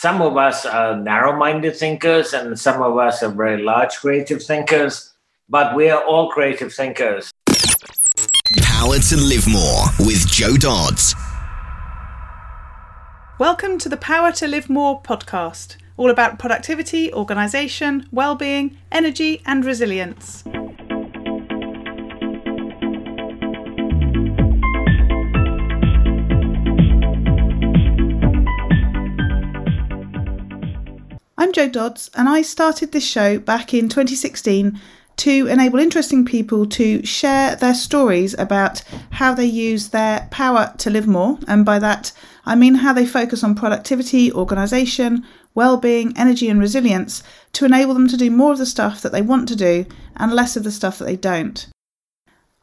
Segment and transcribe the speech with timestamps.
[0.00, 4.40] some of us are narrow minded thinkers, and some of us are very large creative
[4.40, 5.12] thinkers,
[5.48, 7.32] but we are all creative thinkers.
[8.62, 11.16] Power to Live More with Jo Dodds.
[13.40, 19.64] Welcome to the Power to Live More podcast, all about productivity, organisation, well-being, energy, and
[19.64, 20.44] resilience.
[31.58, 34.80] Jo Dodds, and I started this show back in 2016
[35.16, 40.88] to enable interesting people to share their stories about how they use their power to
[40.88, 41.36] live more.
[41.48, 42.12] And by that,
[42.46, 45.26] I mean how they focus on productivity, organisation,
[45.56, 49.20] well-being, energy, and resilience to enable them to do more of the stuff that they
[49.20, 51.66] want to do and less of the stuff that they don't.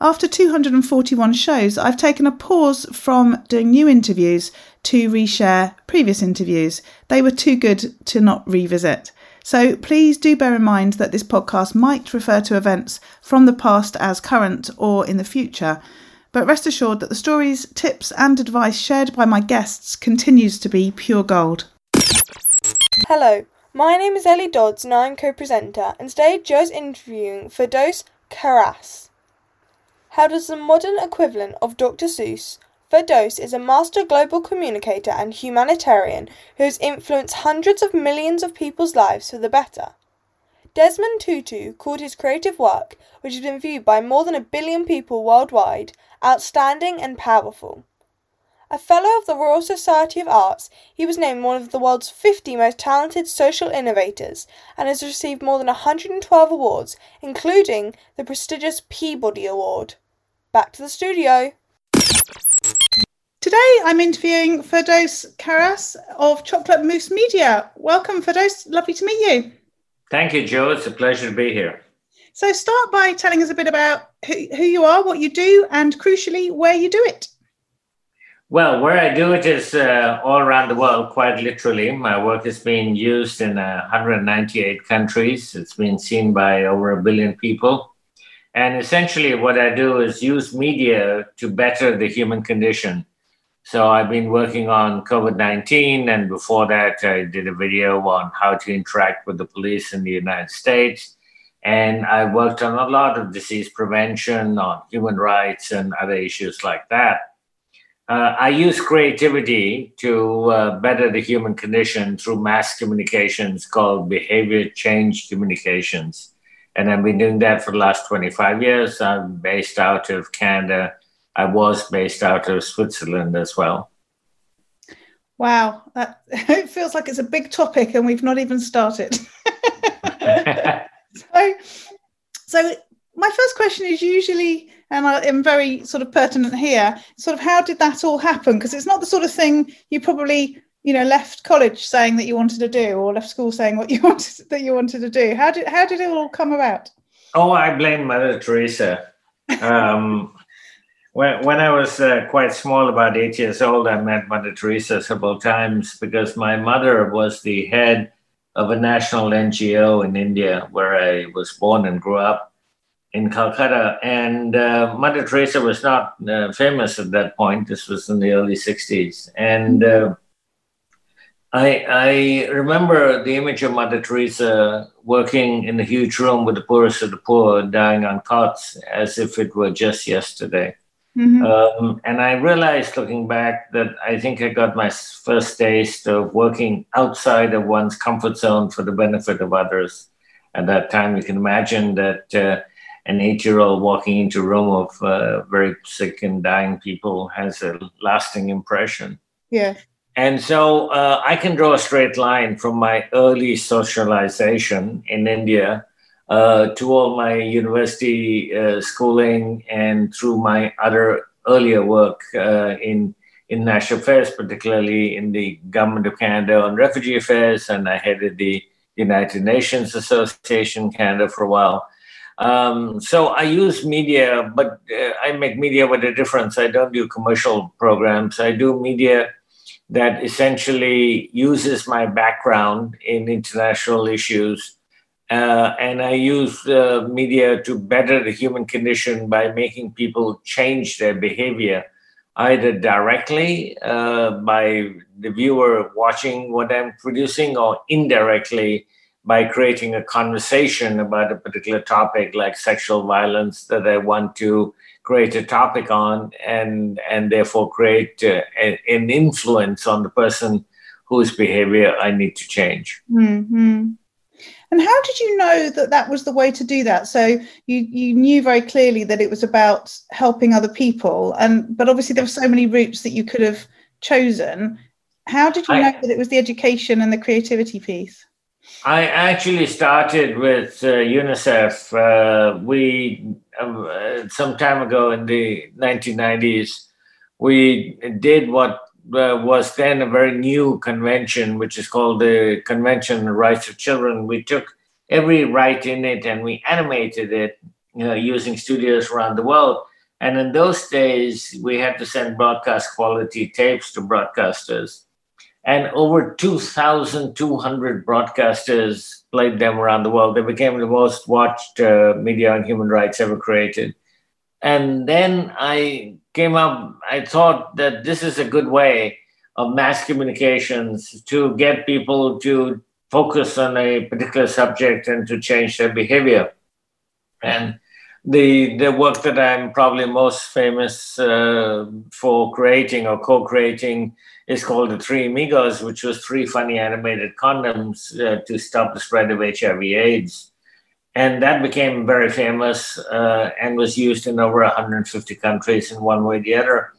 [0.01, 4.51] After 241 shows, I've taken a pause from doing new interviews
[4.83, 6.81] to reshare previous interviews.
[7.07, 9.13] They were too good to not revisit.
[9.41, 13.53] So please do bear in mind that this podcast might refer to events from the
[13.53, 15.81] past as current or in the future.
[16.33, 20.67] But rest assured that the stories, tips, and advice shared by my guests continues to
[20.67, 21.69] be pure gold.
[23.07, 28.03] Hello, my name is Ellie Dodds and I'm co presenter, and today Jo's interviewing Firdaus
[28.29, 29.04] Kharas.
[30.15, 32.05] How does the modern equivalent of Dr.
[32.05, 32.57] Seuss,
[32.89, 38.53] Firdaus is a master global communicator and humanitarian who has influenced hundreds of millions of
[38.53, 39.95] people's lives for the better.
[40.73, 44.85] Desmond Tutu called his creative work, which has been viewed by more than a billion
[44.85, 45.91] people worldwide,
[46.23, 47.83] outstanding and powerful.
[48.71, 52.09] A Fellow of the Royal Society of Arts, he was named one of the world's
[52.09, 58.81] 50 most talented social innovators and has received more than 112 awards, including the prestigious
[58.87, 59.95] Peabody Award.
[60.55, 61.51] Back to the studio.
[63.41, 67.69] Today I'm interviewing Firdaus Kharas of Chocolate Moose Media.
[67.75, 68.65] Welcome, Firdaus.
[68.65, 69.51] Lovely to meet you.
[70.09, 70.71] Thank you, Jo.
[70.71, 71.81] It's a pleasure to be here.
[72.31, 75.67] So, start by telling us a bit about who, who you are, what you do,
[75.71, 77.27] and crucially, where you do it.
[78.47, 81.91] Well, where I do it is uh, all around the world, quite literally.
[81.91, 85.53] My work is being used in uh, 198 countries.
[85.53, 87.94] It's been seen by over a billion people.
[88.55, 93.05] And essentially, what I do is use media to better the human condition.
[93.63, 98.31] So I've been working on COVID 19, and before that, I did a video on
[98.33, 101.17] how to interact with the police in the United States.
[101.63, 106.63] And I worked on a lot of disease prevention, on human rights, and other issues
[106.63, 107.17] like that.
[108.07, 114.69] Uh, I use creativity to uh, better the human condition through mass communications called behavior
[114.69, 116.34] change communications.
[116.75, 118.99] And I've been doing that for the last 25 years.
[118.99, 120.93] I'm based out of Canada.
[121.35, 123.91] I was based out of Switzerland as well.
[125.37, 129.15] Wow, that it feels like it's a big topic and we've not even started.
[131.15, 131.53] so,
[132.45, 132.75] so
[133.15, 137.39] my first question is usually, and I am very sort of pertinent here, sort of
[137.39, 138.57] how did that all happen?
[138.57, 142.27] Because it's not the sort of thing you probably you know left college saying that
[142.27, 145.09] you wanted to do or left school saying what you wanted that you wanted to
[145.09, 145.35] do?
[145.35, 146.89] How did how did it all come about?
[147.33, 149.11] Oh i blame mother teresa.
[149.61, 150.35] Um,
[151.13, 155.01] when, when i was uh, quite small about eight years old i met mother teresa
[155.01, 158.11] several times because my mother was the head
[158.55, 162.53] of a national ngo in india where i was born and grew up
[163.15, 163.97] in calcutta.
[164.03, 167.67] And uh, mother teresa was not uh, famous at that point.
[167.67, 170.15] This was in the early 60s and uh,
[171.55, 176.61] I, I remember the image of Mother Teresa working in a huge room with the
[176.61, 180.75] poorest of the poor, dying on cots as if it were just yesterday.
[181.17, 181.45] Mm-hmm.
[181.45, 186.33] Um, and I realized looking back that I think I got my first taste of
[186.33, 190.09] working outside of one's comfort zone for the benefit of others.
[190.53, 192.63] At that time, you can imagine that uh,
[193.05, 197.29] an eight year old walking into a room of uh, very sick and dying people
[197.29, 199.19] has a lasting impression.
[199.49, 199.75] Yeah.
[200.15, 205.85] And so uh, I can draw a straight line from my early socialization in India
[206.29, 213.13] uh, to all my university uh, schooling and through my other earlier work uh, in
[213.49, 218.63] national affairs, particularly in the government of Canada on refugee affairs, and I headed the
[218.95, 221.87] United Nations Association Canada for a while.
[222.37, 226.57] Um, so I use media, but uh, I make media with a difference.
[226.57, 228.39] I don't do commercial programs.
[228.39, 229.29] I do media
[229.89, 234.77] that essentially uses my background in international issues.
[235.29, 240.97] Uh, and I use uh, media to better the human condition by making people change
[240.97, 241.85] their behavior
[242.37, 248.87] either directly uh, by the viewer watching what I'm producing or indirectly
[249.23, 254.73] by creating a conversation about a particular topic like sexual violence that I want to
[255.05, 260.65] create a topic on and and therefore create uh, a, an influence on the person
[261.05, 263.01] whose behavior I need to change.
[263.11, 263.91] Mm-hmm.
[264.71, 267.07] And how did you know that that was the way to do that?
[267.07, 271.87] So you you knew very clearly that it was about helping other people, and but
[271.87, 273.67] obviously there were so many routes that you could have
[274.01, 274.79] chosen.
[275.27, 278.25] How did you I, know that it was the education and the creativity piece?
[278.83, 281.93] I actually started with uh, UNICEF.
[281.93, 286.87] Uh, we uh, some time ago in the 1990s,
[287.39, 288.81] we did what
[289.13, 293.69] uh, was then a very new convention, which is called the Convention on the Rights
[293.69, 294.27] of Children.
[294.27, 294.75] We took
[295.09, 297.59] every right in it and we animated it
[297.95, 299.83] you know, using studios around the world.
[300.19, 305.03] And in those days, we had to send broadcast quality tapes to broadcasters.
[305.65, 310.35] And over 2,200 broadcasters played them around the world.
[310.35, 313.95] They became the most watched uh, media on human rights ever created.
[314.61, 319.17] And then I came up, I thought that this is a good way
[319.55, 325.77] of mass communications to get people to focus on a particular subject and to change
[325.77, 326.53] their behavior.
[327.41, 327.79] And
[328.25, 334.15] the the work that I'm probably most famous uh, for creating or co-creating
[334.47, 338.99] is called the Three Amigos, which was three funny animated condoms uh, to stop the
[338.99, 340.51] spread of HIV/AIDS
[341.15, 346.25] and that became very famous uh, and was used in over 150 countries in one
[346.25, 346.93] way or the other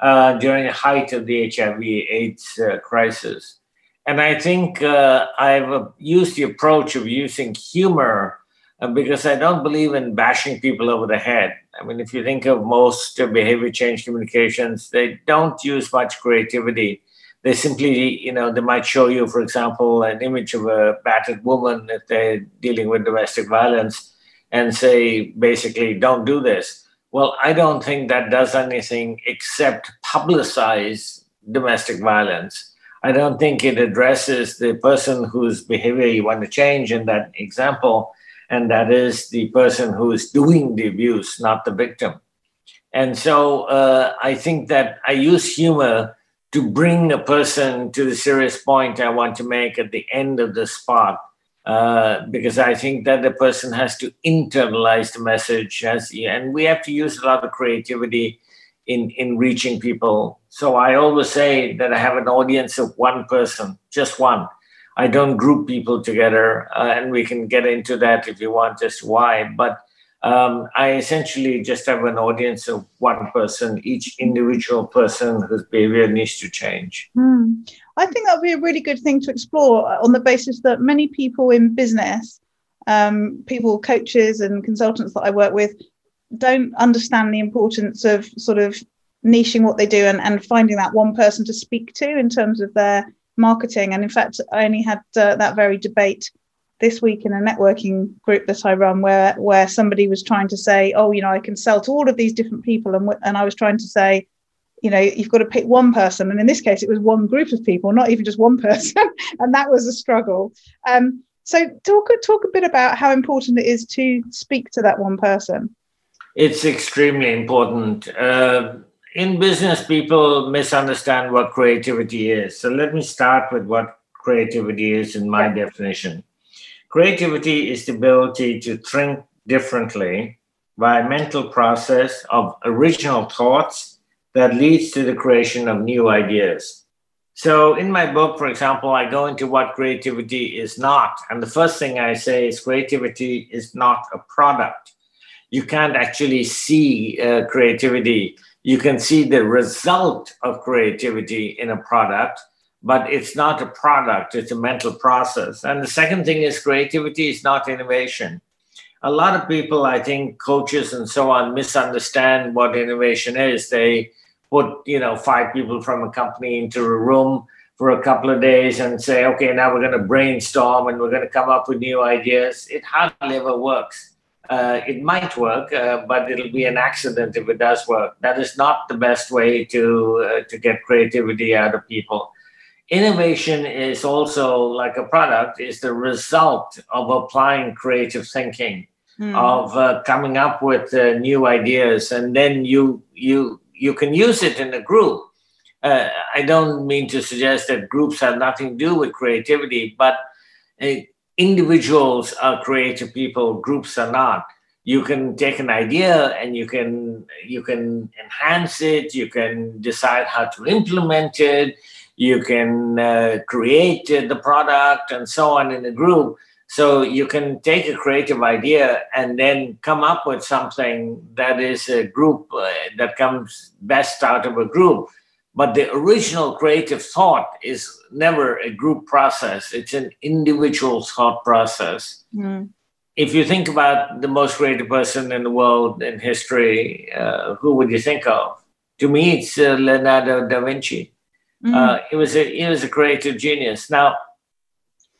[0.00, 3.60] uh, during the height of the HIV/AIDS uh, crisis.
[4.04, 8.40] And I think uh, I've used the approach of using humor
[8.82, 11.56] Uh, because I don't believe in bashing people over the head.
[11.80, 17.00] I mean, if you think of most behavior change communications, they don't use much creativity
[17.42, 21.44] they simply, you know, they might show you, for example, an image of a battered
[21.44, 24.14] woman if they're dealing with domestic violence
[24.52, 26.86] and say, basically, don't do this.
[27.10, 32.74] Well, I don't think that does anything except publicize domestic violence.
[33.02, 37.32] I don't think it addresses the person whose behavior you want to change in that
[37.34, 38.14] example,
[38.50, 42.20] and that is the person who is doing the abuse, not the victim.
[42.92, 46.16] And so uh, I think that I use humor
[46.52, 50.40] to bring a person to the serious point I want to make at the end
[50.40, 51.18] of the spot.
[51.64, 56.82] Uh, because I think that the person has to internalize the message, and we have
[56.82, 58.40] to use a lot of creativity
[58.88, 60.40] in in reaching people.
[60.48, 64.48] So I always say that I have an audience of one person, just one.
[64.96, 68.78] I don't group people together, uh, and we can get into that if you want,
[68.78, 69.48] just why.
[69.56, 69.80] But
[70.22, 76.06] um, I essentially just have an audience of one person, each individual person whose behavior
[76.06, 77.10] needs to change.
[77.16, 77.68] Mm.
[77.96, 80.80] I think that would be a really good thing to explore on the basis that
[80.80, 82.40] many people in business,
[82.86, 85.74] um, people, coaches, and consultants that I work with,
[86.38, 88.76] don't understand the importance of sort of
[89.24, 92.60] niching what they do and, and finding that one person to speak to in terms
[92.60, 93.94] of their marketing.
[93.94, 96.30] And in fact, I only had uh, that very debate
[96.80, 100.56] this week in a networking group that I run where where somebody was trying to
[100.56, 103.38] say, oh, you know, I can sell to all of these different people, and and
[103.38, 104.26] I was trying to say,
[104.82, 107.26] you know, you've got to pick one person, and in this case, it was one
[107.26, 109.04] group of people, not even just one person,
[109.38, 110.52] and that was a struggle.
[110.86, 114.98] Um, so talk talk a bit about how important it is to speak to that
[114.98, 115.74] one person.
[116.34, 118.08] It's extremely important.
[118.08, 118.76] Uh,
[119.14, 122.58] in business, people misunderstand what creativity is.
[122.58, 125.64] So let me start with what creativity is in my yeah.
[125.64, 126.24] definition.
[126.88, 130.38] Creativity is the ability to think differently
[130.78, 133.98] by a mental process of original thoughts
[134.34, 136.84] that leads to the creation of new ideas.
[137.34, 141.18] So, in my book, for example, I go into what creativity is not.
[141.30, 144.92] And the first thing I say is creativity is not a product.
[145.50, 148.36] You can't actually see uh, creativity.
[148.62, 152.40] You can see the result of creativity in a product,
[152.82, 155.64] but it's not a product, it's a mental process.
[155.64, 158.40] And the second thing is creativity is not innovation.
[159.02, 163.68] A lot of people, I think, coaches and so on, misunderstand what innovation is.
[163.68, 164.12] They
[164.48, 168.40] put, you know, five people from a company into a room for a couple of
[168.40, 171.68] days and say, okay, now we're going to brainstorm and we're going to come up
[171.68, 172.68] with new ideas.
[172.70, 174.11] It hardly ever works.
[174.50, 178.16] Uh, it might work, uh, but it'll be an accident if it does work.
[178.20, 179.82] That is not the best way to
[180.18, 182.32] uh, to get creativity out of people
[182.92, 188.86] innovation is also like a product is the result of applying creative thinking
[189.18, 189.34] mm.
[189.34, 194.42] of uh, coming up with uh, new ideas and then you you you can use
[194.42, 195.22] it in a group.
[195.82, 200.14] Uh, I don't mean to suggest that groups have nothing to do with creativity, but
[201.36, 204.46] individuals are creative people, groups are not.
[204.84, 209.14] You can take an idea and you can you can enhance it.
[209.14, 211.76] You can decide how to implement it.
[212.16, 216.36] You can uh, create the product and so on in a group.
[216.66, 221.88] So you can take a creative idea and then come up with something that is
[221.88, 225.08] a group uh, that comes best out of a group.
[225.54, 232.24] But the original creative thought is never a group process, it's an individual thought process.
[232.34, 232.70] Mm.
[233.16, 237.74] If you think about the most creative person in the world in history, uh, who
[237.74, 238.62] would you think of?
[239.00, 241.12] To me, it's uh, Leonardo da Vinci.
[241.64, 242.02] Mm.
[242.10, 243.88] he was a he was a creative genius.
[243.88, 244.16] Now,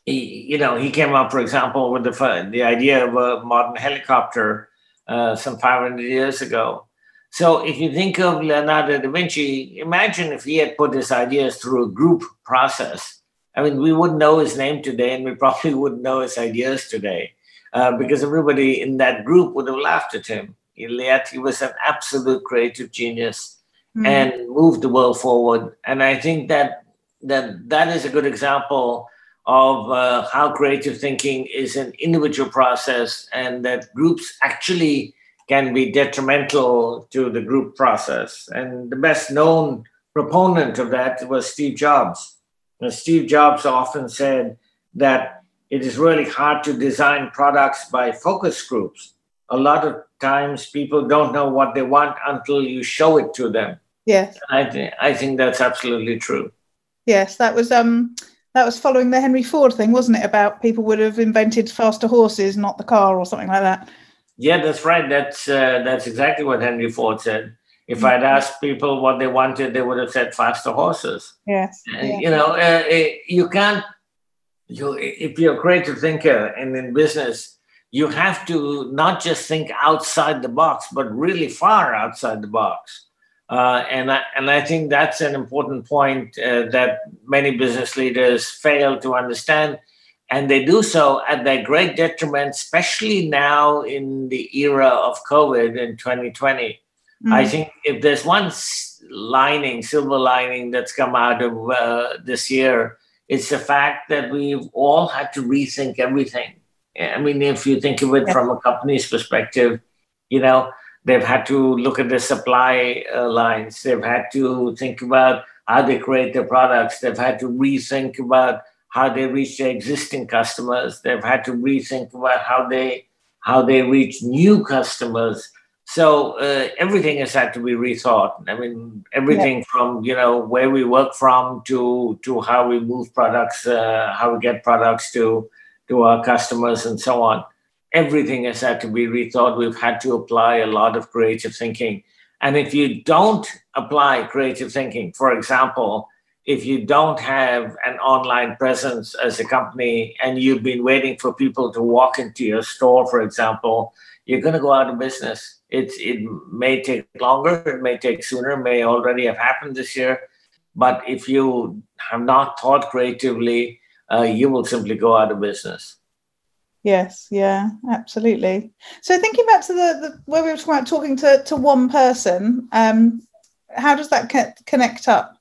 [0.05, 3.75] he, you know, he came up, for example, with the the idea of a modern
[3.75, 4.69] helicopter
[5.07, 6.87] uh, some 500 years ago.
[7.33, 11.57] So, if you think of Leonardo da Vinci, imagine if he had put his ideas
[11.57, 13.21] through a group process.
[13.55, 16.87] I mean, we wouldn't know his name today, and we probably wouldn't know his ideas
[16.89, 17.33] today,
[17.73, 20.55] uh, because everybody in that group would have laughed at him.
[20.75, 23.57] Yet he was an absolute creative genius
[23.97, 24.05] mm.
[24.05, 25.75] and moved the world forward.
[25.85, 26.83] And I think that
[27.23, 29.07] that that is a good example
[29.47, 35.15] of uh, how creative thinking is an individual process and that groups actually
[35.47, 38.49] can be detrimental to the group process.
[38.51, 39.83] And the best known
[40.13, 42.37] proponent of that was Steve Jobs.
[42.89, 44.57] Steve Jobs often said
[44.95, 49.13] that it is really hard to design products by focus groups.
[49.49, 53.49] A lot of times people don't know what they want until you show it to
[53.49, 53.79] them.
[54.05, 54.37] Yes.
[54.49, 56.51] I, th- I think that's absolutely true.
[57.05, 58.15] Yes, that was um
[58.53, 60.25] that was following the Henry Ford thing, wasn't it?
[60.25, 63.89] About people would have invented faster horses, not the car, or something like that.
[64.43, 65.07] Yeah, that's right.
[65.07, 67.55] That's uh, that's exactly what Henry Ford said.
[67.87, 68.07] If mm-hmm.
[68.07, 71.33] I'd asked people what they wanted, they would have said faster horses.
[71.47, 71.81] Yes.
[71.87, 72.19] Yeah.
[72.19, 72.83] You know, uh,
[73.25, 73.85] you can't.
[74.67, 77.57] You if you're a creative thinker and in business,
[77.91, 83.07] you have to not just think outside the box, but really far outside the box.
[83.49, 88.49] Uh, and, I, and I think that's an important point uh, that many business leaders
[88.49, 89.79] fail to understand.
[90.29, 95.77] And they do so at their great detriment, especially now in the era of COVID
[95.77, 96.79] in 2020.
[97.23, 97.33] Mm-hmm.
[97.33, 98.51] I think if there's one
[99.09, 104.67] lining, silver lining that's come out of uh, this year, it's the fact that we've
[104.73, 106.55] all had to rethink everything.
[106.99, 108.33] I mean, if you think of it yeah.
[108.33, 109.79] from a company's perspective,
[110.29, 110.71] you know,
[111.05, 113.83] They've had to look at the supply uh, lines.
[113.83, 116.99] They've had to think about how they create their products.
[116.99, 118.61] They've had to rethink about
[118.93, 121.01] how they reach their existing customers.
[121.01, 123.07] They've had to rethink about how they
[123.39, 125.49] how they reach new customers.
[125.85, 128.47] So uh, everything has had to be rethought.
[128.47, 129.63] I mean, everything yeah.
[129.71, 134.33] from you know where we work from to to how we move products, uh, how
[134.33, 135.49] we get products to
[135.89, 137.43] to our customers, and so on
[137.93, 139.57] everything has had to be rethought.
[139.57, 142.03] We've had to apply a lot of creative thinking.
[142.41, 146.09] And if you don't apply creative thinking, for example,
[146.45, 151.33] if you don't have an online presence as a company and you've been waiting for
[151.33, 153.93] people to walk into your store, for example,
[154.25, 155.61] you're going to go out of business.
[155.69, 156.19] It's, it
[156.51, 160.27] may take longer, it may take sooner, may already have happened this year.
[160.75, 163.79] But if you have not thought creatively,
[164.11, 165.97] uh, you will simply go out of business.
[166.83, 168.73] Yes, yeah, absolutely.
[169.01, 171.89] So thinking back to the, the where we were talking about talking to, to one
[171.89, 173.21] person, um,
[173.69, 175.37] how does that co- connect up?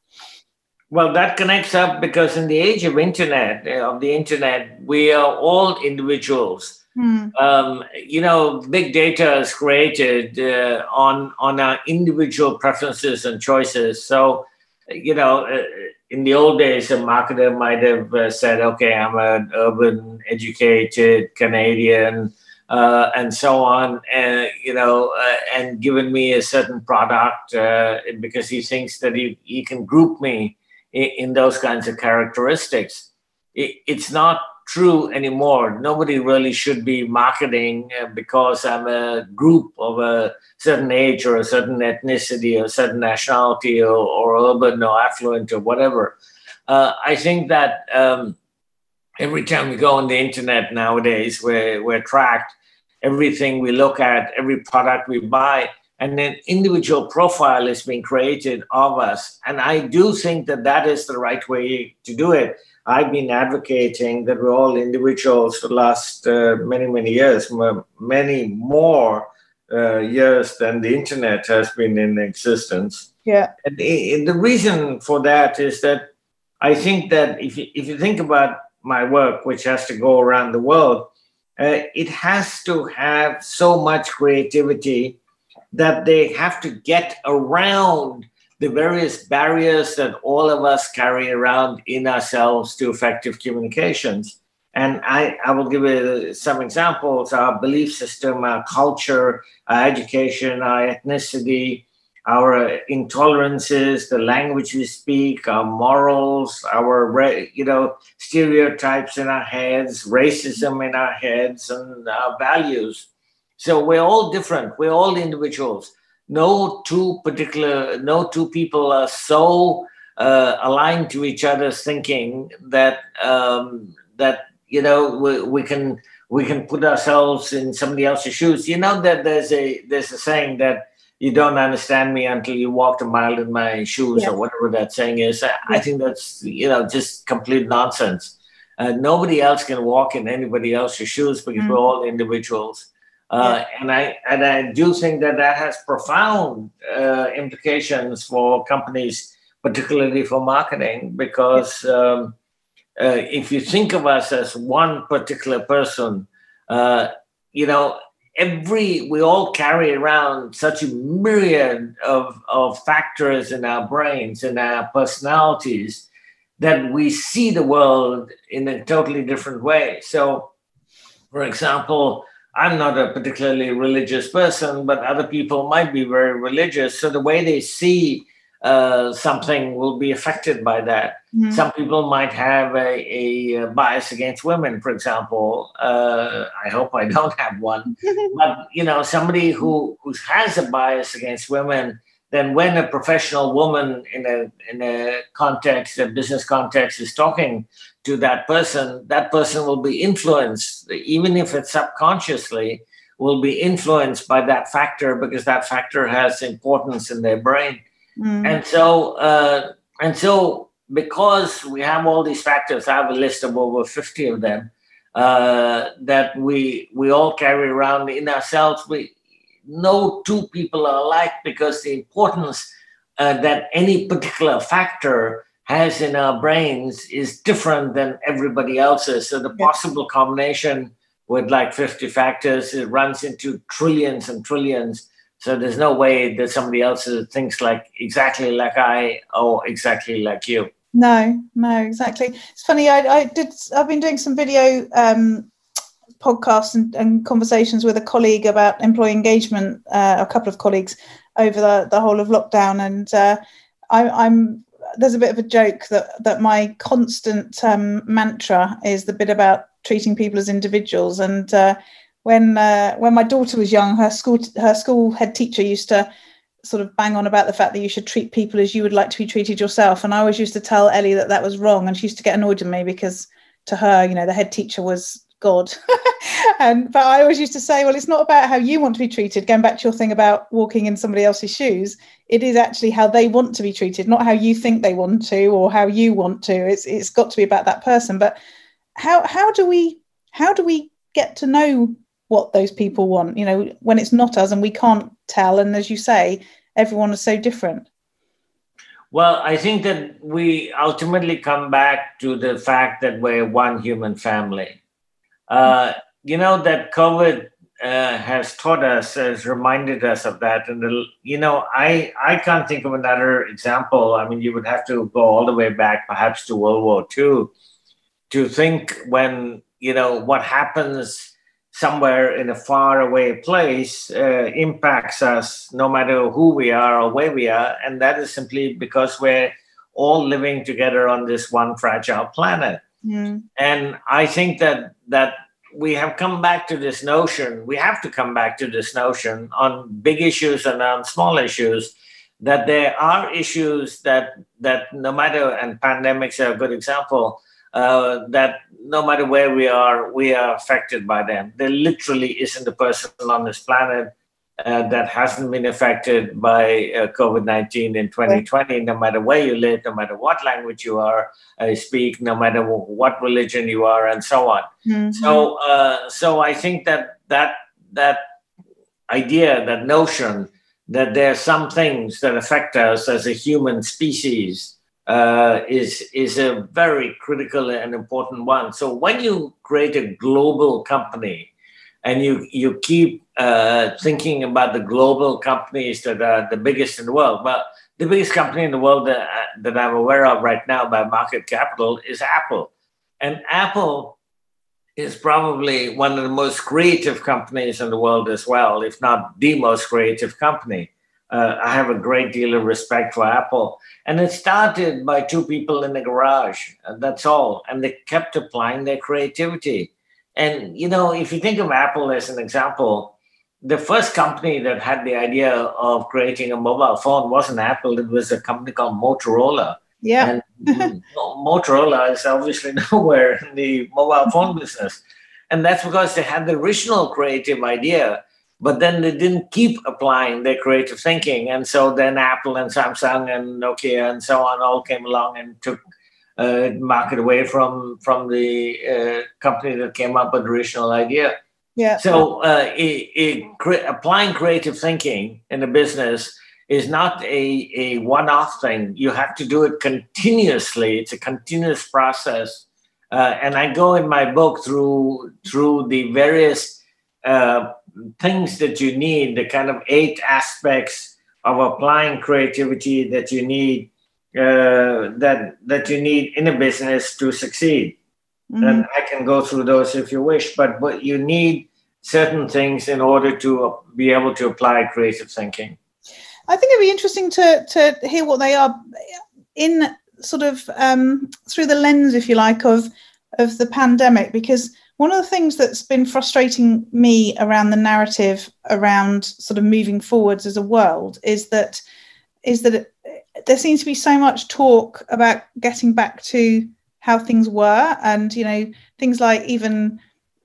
[0.93, 5.11] Well, that connects up because in the age of internet, uh, of the internet, we
[5.11, 6.85] are all individuals.
[6.95, 7.29] Hmm.
[7.41, 14.05] Um, you know, big data is created uh, on on our individual preferences and choices.
[14.05, 14.45] So,
[14.91, 15.63] you know, uh,
[16.11, 21.35] in the old days, a marketer might have uh, said, okay, I'm an urban, educated
[21.37, 22.35] Canadian,
[22.69, 28.01] uh, and so on, and you know, uh, and given me a certain product uh,
[28.21, 30.59] because he thinks that he, he can group me
[30.93, 33.11] in, those kinds of characteristics.
[33.55, 35.79] It's not true anymore.
[35.81, 41.37] Nobody really should be marketing uh, because I'm a group of a certain age or
[41.37, 46.17] a certain ethnicity or a certain nationality or, or urban or affluent or whatever.
[46.69, 48.37] Uh, I think that um,
[49.19, 52.53] every time we go on the internet nowadays, we're, we're tracked.
[53.03, 55.71] Everything we look at, every product we buy,
[56.03, 59.39] and an individual profile is being created of us.
[59.47, 63.31] And I do think that that is the right way to do it I've been
[63.31, 67.51] advocating that we're all individuals for the last uh, many, many years,
[68.01, 69.29] many more
[69.73, 73.15] uh, years than the internet has been in existence.
[73.25, 73.53] Yeah.
[73.65, 76.15] And the, the reason for that is that
[76.61, 80.21] I think that if you, if you think about my work, which has to go
[80.21, 81.07] around the world,
[81.61, 85.21] uh, it has to have so much creativity
[85.73, 88.27] that they have to get around
[88.61, 94.39] the various barriers that all of us carry around in ourselves to effective communications.
[94.75, 100.63] And I, I will give you some examples our belief system, our culture, our education,
[100.63, 101.85] our ethnicity,
[102.27, 107.21] our intolerances, the language we speak, our morals, our
[107.53, 113.09] you know stereotypes in our heads, racism in our heads, and our values.
[113.63, 114.77] So we're all different.
[114.77, 115.93] We're all individuals.
[116.29, 123.05] No two particular, no two people are so uh, aligned to each other's thinking that
[123.23, 128.69] um, that you know we, we can we can put ourselves in somebody else's shoes.
[128.69, 130.89] You know that there's a there's a saying that
[131.21, 134.93] you don't understand me until you walked a mile in my shoes or whatever that
[134.93, 135.45] saying is.
[135.45, 138.41] I, I think that's you know just complete nonsense.
[138.77, 141.69] Uh, nobody else can walk in anybody else's shoes because mm.
[141.69, 142.89] we're all individuals.
[143.33, 143.65] Uh.
[143.81, 150.25] And I and I do think that that has profound uh, implications for companies, particularly
[150.25, 152.35] for marketing, because um,
[153.01, 156.29] uh, if you think of us as one particular person,
[156.69, 157.09] uh,
[157.53, 157.99] you know
[158.37, 164.59] every we all carry around such a myriad of, of factors in our brains and
[164.59, 166.09] our personalities
[166.59, 170.51] that we see the world in a totally different way so
[171.31, 176.99] for example i'm not a particularly religious person but other people might be very religious
[176.99, 178.27] so the way they see
[178.63, 181.17] uh, something will be affected by that.
[181.35, 181.51] Mm-hmm.
[181.51, 185.73] Some people might have a, a, bias against women, for example.
[185.81, 187.97] Uh, I hope I don't have one.
[188.37, 192.01] but you know, somebody who who has a bias against women,
[192.33, 197.67] then when a professional woman in a in a context, a business context, is talking
[198.05, 202.83] to that person, that person will be influenced, even if it's subconsciously,
[203.19, 207.79] will be influenced by that factor because that factor has importance in their brain.
[208.19, 208.47] Mm.
[208.47, 213.45] And so, uh, and so, because we have all these factors, I have a list
[213.45, 214.71] of over fifty of them
[215.15, 218.89] uh, that we we all carry around in ourselves.
[218.89, 219.13] We
[219.67, 222.73] no two people are alike because the importance
[223.19, 229.29] uh, that any particular factor has in our brains is different than everybody else's.
[229.29, 230.93] So the possible combination
[231.29, 235.09] with like 50 factors, it runs into trillions and trillions.
[235.39, 240.49] So there's no way that somebody else thinks like exactly like I or exactly like
[240.49, 240.71] you.
[240.95, 242.29] No, no, exactly.
[242.53, 242.89] It's funny.
[242.89, 243.49] I, I did.
[243.75, 245.51] I've been doing some video um,
[246.23, 249.83] podcasts and, and, conversations with a colleague about employee engagement.
[249.91, 250.97] Uh, a couple of colleagues
[251.37, 253.37] over the, the whole of lockdown, and uh,
[253.91, 254.65] I, am
[254.97, 259.31] there's a bit of a joke that that my constant um, mantra is the bit
[259.31, 261.53] about treating people as individuals and.
[261.53, 261.75] Uh,
[262.25, 266.09] when uh, when my daughter was young, her school her school head teacher used to
[266.65, 268.93] sort of bang on about the fact that you should treat people as you would
[268.93, 270.05] like to be treated yourself.
[270.05, 272.23] And I always used to tell Ellie that that was wrong, and she used to
[272.23, 273.27] get annoyed with me because
[273.67, 275.75] to her, you know, the head teacher was God.
[276.59, 278.95] and um, but I always used to say, well, it's not about how you want
[278.95, 279.47] to be treated.
[279.47, 283.09] Going back to your thing about walking in somebody else's shoes, it is actually how
[283.09, 286.15] they want to be treated, not how you think they want to or how you
[286.15, 286.55] want to.
[286.55, 288.19] It's it's got to be about that person.
[288.19, 288.39] But
[288.97, 290.01] how how do we
[290.31, 291.95] how do we get to know
[292.29, 295.77] what those people want you know when it's not us and we can't tell and
[295.77, 296.41] as you say
[296.77, 297.89] everyone is so different
[299.11, 304.15] well i think that we ultimately come back to the fact that we're one human
[304.15, 304.82] family
[305.53, 305.93] uh,
[306.25, 307.49] you know that covid
[307.83, 310.69] uh, has taught us has reminded us of that.
[310.69, 314.15] And the, you know i i can't think of another example.
[314.15, 317.07] I mean you would have to go all the way back perhaps to world war
[317.19, 317.47] ii
[318.31, 321.35] to think when you know what happens
[321.73, 327.33] somewhere in a faraway place uh, impacts us no matter who we are or where
[327.33, 327.77] we are.
[327.85, 329.53] And that is simply because we're
[329.95, 332.81] all living together on this one fragile planet.
[333.05, 333.43] Mm.
[333.59, 335.35] and i think that that
[335.75, 339.49] we have come back to this notion we have to come back to this notion
[339.57, 341.95] on big issues and on small issues
[342.41, 347.41] that there are issues that that no matter and pandemics are a good example
[347.73, 351.53] uh, that no matter where we are, we are affected by them.
[351.57, 354.13] There literally isn't a person on this planet
[354.65, 359.57] uh, that hasn't been affected by uh, COVID 19 in 2020, no matter where you
[359.57, 364.09] live, no matter what language you are, uh, speak, no matter what religion you are,
[364.09, 364.63] and so on.
[364.87, 365.13] Mm-hmm.
[365.13, 367.55] So, uh, so I think that that
[367.93, 368.19] that
[369.11, 370.49] idea, that notion
[370.89, 376.39] that there are some things that affect us as a human species uh, is is
[376.39, 378.73] a very critical and important one.
[378.73, 381.51] So when you create a global company
[382.05, 387.07] and you you keep uh, thinking about the global companies that are the biggest in
[387.07, 387.65] the world, well,
[387.99, 389.29] the biggest company in the world that,
[389.65, 392.65] that I'm aware of right now by market capital is Apple,
[393.21, 394.19] and Apple
[394.97, 399.39] is probably one of the most creative companies in the world as well, if not
[399.41, 400.91] the most creative company.
[401.31, 403.81] Uh, I have a great deal of respect for Apple.
[404.05, 406.61] And it started by two people in the garage.
[406.99, 407.63] That's all.
[407.69, 409.93] And they kept applying their creativity.
[410.37, 413.12] And, you know, if you think of Apple as an example,
[413.63, 418.09] the first company that had the idea of creating a mobile phone wasn't Apple, it
[418.09, 419.77] was a company called Motorola.
[420.01, 420.41] Yeah.
[420.67, 425.03] And Motorola is obviously nowhere in the mobile phone business.
[425.51, 428.25] And that's because they had the original creative idea,
[428.61, 431.49] but then they didn't keep applying their creative thinking.
[431.49, 435.61] And so then Apple and Samsung and Nokia and so on all came along and
[435.63, 435.81] took
[436.39, 441.35] uh, market away from from the uh, company that came up with the original idea.
[441.75, 441.97] Yeah.
[441.97, 447.99] So uh, it, it, cre- applying creative thinking in a business is not a, a
[447.99, 448.95] one-off thing.
[448.97, 450.99] You have to do it continuously.
[450.99, 452.67] It's a continuous process.
[453.11, 456.83] Uh, and I go in my book through through the various
[457.25, 457.73] uh,
[458.19, 463.91] things that you need, the kind of eight aspects of applying creativity that you need
[464.35, 467.99] uh, that that you need in a business to succeed.
[468.53, 468.65] Mm-hmm.
[468.65, 471.69] And I can go through those if you wish, but but you need
[472.03, 475.79] certain things in order to be able to apply creative thinking.
[476.49, 478.75] I think it'd be interesting to to hear what they are
[479.55, 482.89] in sort of um, through the lens, if you like, of
[483.39, 488.51] of the pandemic, because one of the things that's been frustrating me around the narrative
[488.71, 491.81] around sort of moving forwards as a world is that
[492.43, 492.95] is that it,
[493.47, 496.69] there seems to be so much talk about getting back to
[497.03, 500.01] how things were, and you know things like even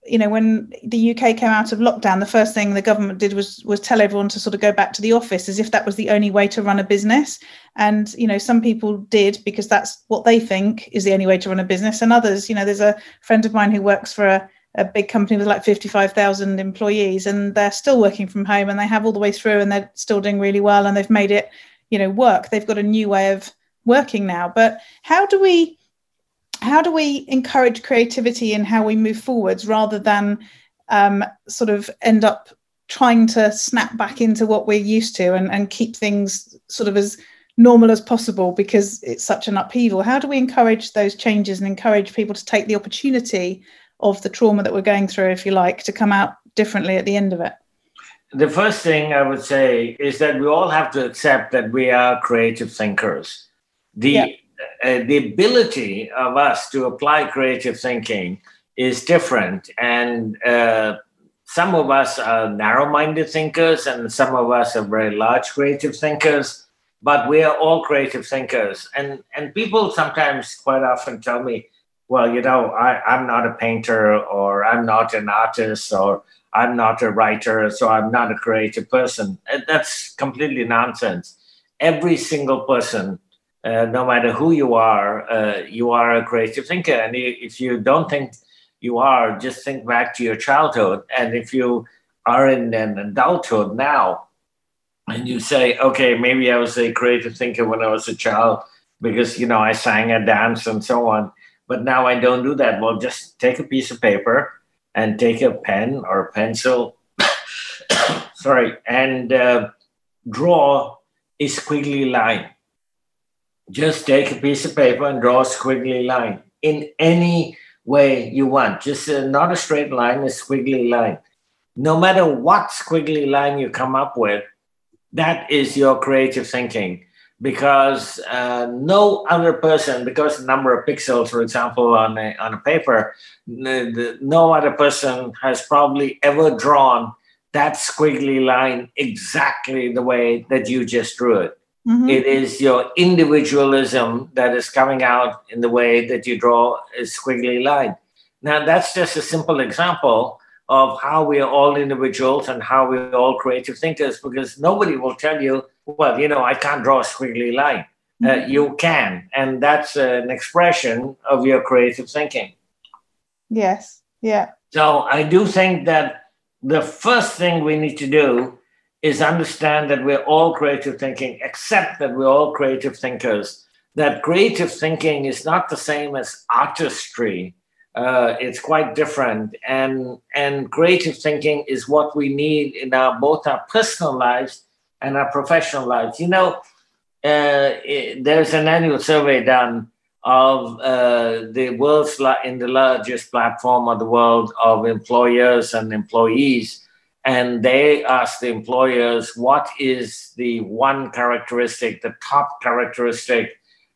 [0.07, 3.33] you know, when the UK came out of lockdown, the first thing the government did
[3.33, 5.85] was was tell everyone to sort of go back to the office as if that
[5.85, 7.39] was the only way to run a business.
[7.75, 11.37] And you know, some people did because that's what they think is the only way
[11.39, 14.13] to run a business, and others, you know, there's a friend of mine who works
[14.13, 18.69] for a, a big company with like 55,000 employees, and they're still working from home,
[18.69, 21.09] and they have all the way through, and they're still doing really well, and they've
[21.09, 21.49] made it,
[21.89, 22.49] you know, work.
[22.49, 23.51] They've got a new way of
[23.85, 24.51] working now.
[24.53, 25.76] But how do we
[26.61, 30.39] how do we encourage creativity in how we move forwards rather than
[30.89, 32.49] um, sort of end up
[32.87, 36.95] trying to snap back into what we're used to and, and keep things sort of
[36.95, 37.17] as
[37.57, 40.03] normal as possible because it's such an upheaval?
[40.03, 43.63] How do we encourage those changes and encourage people to take the opportunity
[43.99, 47.05] of the trauma that we're going through if you like to come out differently at
[47.05, 47.53] the end of it?
[48.33, 51.91] The first thing i would say is that we all have to accept that we
[51.91, 53.47] are creative thinkers.
[53.95, 54.27] The yeah
[54.83, 58.41] uh, the ability of us to apply creative thinking
[58.75, 59.69] is different.
[59.77, 60.97] And uh,
[61.45, 65.95] some of us are narrow minded thinkers, and some of us are very large creative
[65.95, 66.65] thinkers,
[67.01, 68.89] but we are all creative thinkers.
[68.95, 71.67] And, and people sometimes quite often tell me,
[72.09, 76.75] well, you know, I, I'm not a painter, or I'm not an artist, or I'm
[76.75, 79.37] not a writer, so I'm not a creative person.
[79.51, 81.37] And that's completely nonsense.
[81.79, 83.19] Every single person
[83.67, 86.93] uh, no matter who you are, uh, you are a creative thinker.
[86.93, 88.33] And if you don't think
[88.79, 91.01] you are, just think back to your childhood.
[91.17, 91.85] And if you
[92.25, 94.27] are in an adulthood now,
[95.09, 98.59] and you say, okay, maybe I was a creative thinker when I was a child
[99.01, 101.31] because, you know, I sang and danced and so on.
[101.67, 102.81] But now I don't do that.
[102.81, 104.53] Well, just take a piece of paper
[104.95, 106.95] and take a pen or a pencil,
[108.35, 109.69] sorry, and uh,
[110.29, 110.97] draw
[111.39, 112.49] a squiggly line
[113.71, 118.45] just take a piece of paper and draw a squiggly line in any way you
[118.45, 118.81] want.
[118.81, 121.19] Just uh, not a straight line, a squiggly line.
[121.75, 124.43] No matter what squiggly line you come up with,
[125.13, 127.03] that is your creative thinking
[127.41, 132.53] because uh, no other person, because the number of pixels, for example, on a, on
[132.53, 133.13] a paper,
[133.45, 137.13] no other person has probably ever drawn
[137.53, 141.56] that squiggly line exactly the way that you just drew it.
[141.87, 142.09] Mm-hmm.
[142.09, 147.03] It is your individualism that is coming out in the way that you draw a
[147.03, 147.95] squiggly line.
[148.41, 153.15] Now, that's just a simple example of how we are all individuals and how we're
[153.15, 157.03] all creative thinkers because nobody will tell you, well, you know, I can't draw a
[157.03, 157.85] squiggly line.
[158.21, 158.43] Uh, mm-hmm.
[158.43, 159.29] Uh, you can.
[159.33, 162.53] And that's an expression of your creative thinking.
[163.49, 164.01] Yes.
[164.21, 164.51] Yeah.
[164.73, 166.25] So I do think that
[166.61, 168.56] the first thing we need to do
[169.01, 173.65] is understand that we're all creative thinking, except that we're all creative thinkers.
[173.95, 177.55] That creative thinking is not the same as artistry.
[177.95, 183.47] Uh, it's quite different, and and creative thinking is what we need in our both
[183.47, 184.63] our personal lives
[185.01, 186.19] and our professional lives.
[186.19, 186.61] You know,
[187.23, 189.91] uh, it, there's an annual survey done
[190.23, 196.86] of uh, the world's in the largest platform of the world of employers and employees
[197.27, 203.51] and they ask the employers what is the one characteristic the top characteristic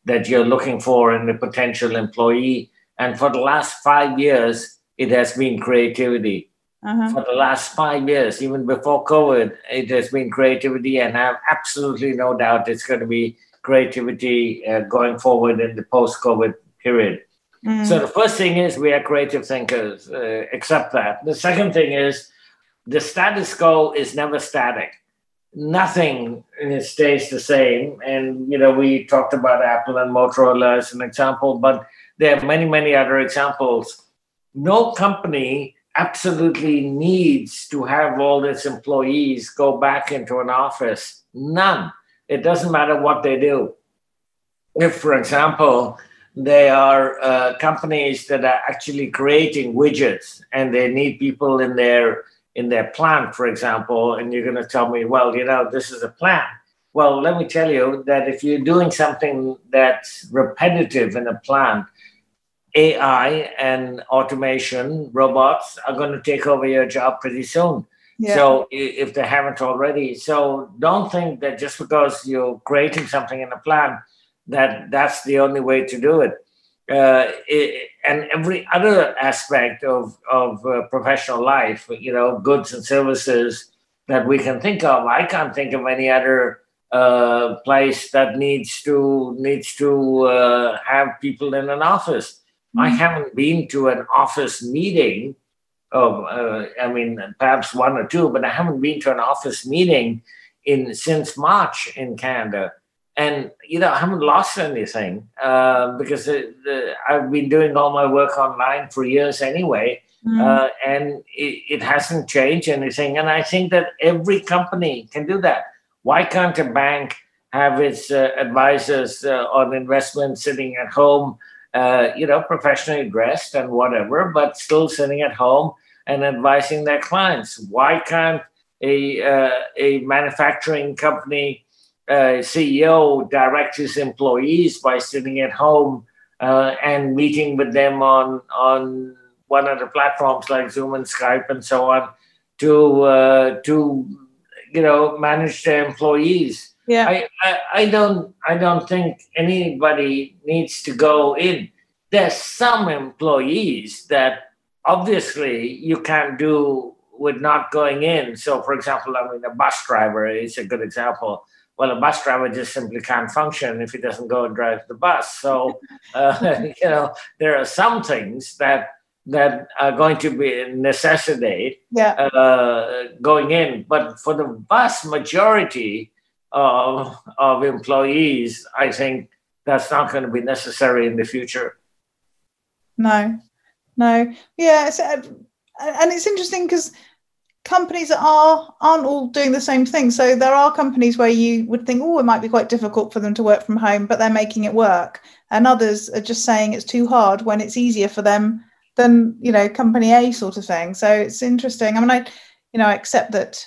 [0.06, 5.10] that you're looking for in a potential employee and for the last five years it
[5.10, 6.52] has been creativity
[6.84, 7.10] uh-huh.
[7.14, 11.38] for the last five years even before covid it has been creativity and i have
[11.50, 17.22] absolutely no doubt it's going to be creativity uh, going forward in the post-COVID period.
[17.66, 17.86] Mm.
[17.86, 20.10] So the first thing is we are creative thinkers.
[20.10, 21.24] Uh, accept that.
[21.26, 22.31] The second thing is
[22.86, 24.94] the status quo is never static.
[25.54, 26.44] Nothing
[26.80, 28.00] stays the same.
[28.06, 32.46] And you know we talked about Apple and Motorola as an example, but there are
[32.46, 34.04] many many other examples.
[34.54, 41.24] No company absolutely needs to have all its employees go back into an office.
[41.34, 41.92] None
[42.32, 43.74] it doesn't matter what they do.
[44.76, 46.00] If, for example,
[46.34, 52.24] they are uh, companies that are actually creating widgets and they need people in their
[52.56, 55.92] in their plant, for example, and you're going to tell me, well, you know, this
[55.92, 56.48] is a plant.
[56.94, 61.86] Well, let me tell you that if you're doing something that's repetitive in a plant,
[62.76, 67.86] AI and automation, robots are going to take over your job pretty soon.
[68.18, 68.36] Yeah.
[68.36, 73.52] So if they haven't already, so don't think that just because you're creating something in
[73.52, 74.00] a plan,
[74.48, 76.34] that that's the only way to do it.
[76.90, 82.84] Uh, it and every other aspect of of uh, professional life, you know, goods and
[82.84, 83.72] services
[84.08, 85.06] that we can think of.
[85.06, 91.22] I can't think of any other uh, place that needs to needs to uh, have
[91.22, 92.42] people in an office.
[92.76, 92.80] Mm-hmm.
[92.80, 95.36] I haven't been to an office meeting
[95.92, 99.66] oh, uh, I mean, perhaps one or two, but I haven't been to an office
[99.66, 100.24] meeting
[100.66, 102.74] in since March in Canada.
[103.18, 107.92] And you know, I haven't lost anything uh, because the, the, I've been doing all
[107.92, 110.40] my work online for years anyway, mm.
[110.40, 113.18] uh, and it, it, hasn't changed anything.
[113.18, 115.66] And I think that every company can do that.
[116.04, 117.16] Why can't a bank
[117.52, 121.38] have its uh, advisors uh, on investment sitting at home,
[121.74, 125.74] uh, you know, professionally dressed and whatever, but still sitting at home
[126.08, 127.60] and advising their clients.
[127.70, 128.42] Why can't
[128.82, 131.66] a, uh, a manufacturing company
[132.10, 136.06] uh, CEO directs his employees by sitting at home
[136.40, 139.16] uh, and meeting with them on, on
[139.48, 142.10] one of the platforms like Zoom and Skype and so on
[142.60, 144.06] to, uh, to
[144.72, 146.74] you know, manage their employees?
[146.88, 147.08] Yeah.
[147.08, 151.70] I, I, I don't I don't think anybody needs to go in.
[152.10, 154.52] There's some employees that
[154.84, 158.36] obviously you can't do with not going in.
[158.36, 161.46] So, for example, I mean, a bus driver is a good example.
[161.82, 164.94] Well, a bus driver just simply can't function if he doesn't go and drive the
[164.94, 165.40] bus.
[165.40, 165.80] So,
[166.14, 168.90] uh, you know, there are some things that
[169.26, 172.12] that are going to be a necessity yeah.
[172.12, 173.86] uh, going in.
[173.90, 176.12] But for the vast majority
[176.52, 179.32] of, of employees, I think
[179.66, 181.80] that's not going to be necessary in the future.
[182.96, 183.40] No,
[183.98, 185.24] no, yeah, it's, uh,
[185.80, 186.92] and it's interesting because
[187.64, 190.12] companies that are aren't all doing the same thing.
[190.12, 193.20] So there are companies where you would think, oh, it might be quite difficult for
[193.20, 195.22] them to work from home, but they're making it work,
[195.52, 198.64] and others are just saying it's too hard when it's easier for them
[198.96, 200.94] than you know company A sort of thing.
[200.94, 201.98] So it's interesting.
[201.98, 202.26] I mean, I
[202.74, 203.66] you know I accept that.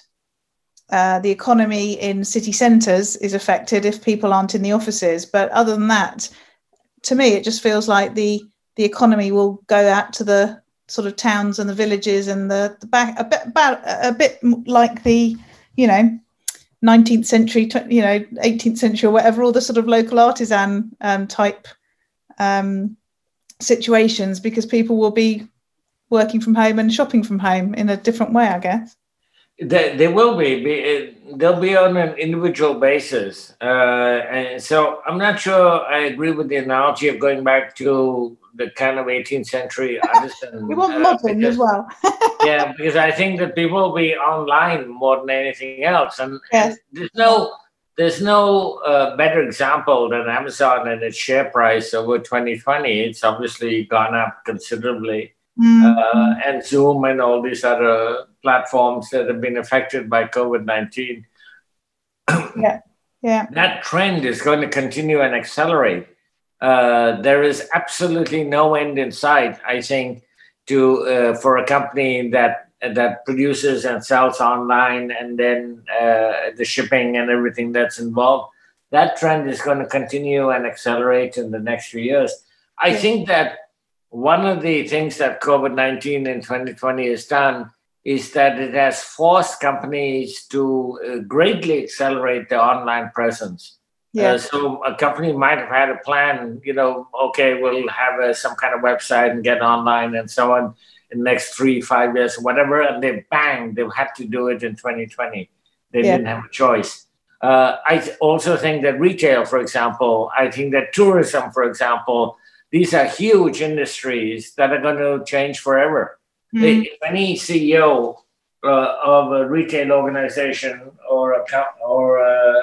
[0.90, 5.50] Uh, the economy in city centres is affected if people aren't in the offices, but
[5.50, 6.28] other than that,
[7.00, 8.42] to me, it just feels like the
[8.76, 12.76] the economy will go out to the sort of towns and the villages and the,
[12.80, 15.36] the back a bit about a bit like the
[15.76, 16.18] you know
[16.84, 21.26] 19th century you know 18th century or whatever all the sort of local artisan um,
[21.26, 21.66] type
[22.38, 22.96] um,
[23.60, 25.46] situations because people will be
[26.10, 28.96] working from home and shopping from home in a different way i guess
[29.60, 30.62] they, they will be.
[30.64, 31.16] be.
[31.36, 33.54] They'll be on an individual basis.
[33.60, 38.36] Uh, and so I'm not sure I agree with the analogy of going back to
[38.56, 40.66] the kind of 18th century artisan.
[40.66, 41.88] we want uh, modern because, as well.
[42.44, 46.18] yeah, because I think that people will be online more than anything else.
[46.18, 46.76] And, yes.
[46.92, 47.54] there's no
[47.96, 53.00] there's no uh, better example than Amazon and its share price over 2020.
[53.00, 55.34] It's obviously gone up considerably.
[55.56, 55.86] Mm-hmm.
[55.86, 61.26] Uh, and Zoom and all these other platforms that have been affected by COVID 19.
[62.56, 62.80] yeah.
[63.22, 63.46] Yeah.
[63.52, 66.06] That trend is going to continue and accelerate.
[66.60, 70.22] Uh, there is absolutely no end in sight, I think,
[70.66, 76.66] to uh, for a company that that produces and sells online and then uh, the
[76.66, 78.52] shipping and everything that's involved.
[78.90, 82.30] That trend is going to continue and accelerate in the next few years.
[82.78, 82.98] I yeah.
[82.98, 83.58] think that
[84.10, 87.70] one of the things that COVID 19 in 2020 has done
[88.04, 93.78] is that it has forced companies to uh, greatly accelerate their online presence.
[94.12, 94.32] Yeah.
[94.32, 98.34] Uh, so a company might have had a plan, you know, okay, we'll have a,
[98.34, 100.74] some kind of website and get online and so on
[101.10, 104.62] in the next three, five years, whatever, and they bang, they had to do it
[104.62, 105.50] in 2020.
[105.90, 106.16] They yeah.
[106.16, 107.06] didn't have a choice.
[107.40, 112.38] Uh, I also think that retail, for example, I think that tourism, for example,
[112.70, 116.18] these are huge industries that are going to change forever.
[116.54, 116.82] Mm-hmm.
[116.82, 118.16] If any CEO
[118.62, 121.44] uh, of a retail organization or a
[121.86, 122.60] or uh,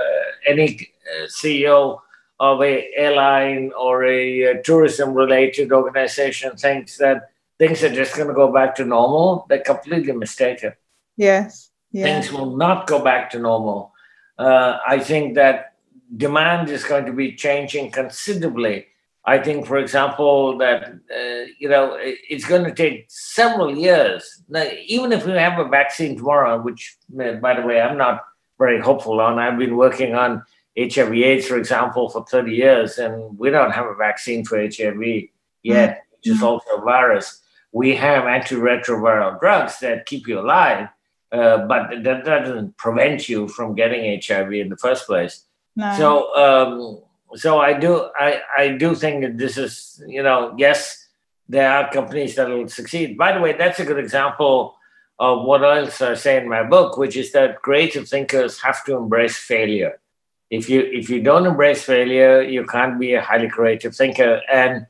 [0.47, 1.99] any uh, CEO
[2.39, 8.27] of a airline or a, a tourism related organization thinks that things are just going
[8.27, 10.73] to go back to normal, they're completely mistaken.
[11.15, 11.69] Yes.
[11.91, 12.05] Yeah.
[12.05, 13.93] Things will not go back to normal.
[14.39, 15.73] Uh, I think that
[16.17, 18.87] demand is going to be changing considerably.
[19.23, 24.43] I think, for example, that uh, you know it's going to take several years.
[24.49, 28.23] Now, even if we have a vaccine tomorrow, which, uh, by the way, I'm not
[28.57, 29.39] very hopeful on.
[29.39, 30.43] I've been working on
[30.77, 35.29] HIV/AIDS, for example, for 30 years, and we don't have a vaccine for HIV
[35.63, 36.15] yet, mm-hmm.
[36.15, 40.89] which is also a virus we have antiretroviral drugs that keep you alive,
[41.31, 45.45] uh, but that doesn't prevent you from getting HIV in the first place.
[45.75, 45.95] No.
[45.97, 47.01] So, um,
[47.35, 51.07] so I do, I, I do think that this is, you know, yes,
[51.47, 53.17] there are companies that will succeed.
[53.17, 54.75] By the way, that's a good example
[55.19, 58.97] of what else I say in my book, which is that creative thinkers have to
[58.97, 59.99] embrace failure.
[60.49, 64.41] If you if you don't embrace failure, you can't be a highly creative thinker.
[64.51, 64.87] And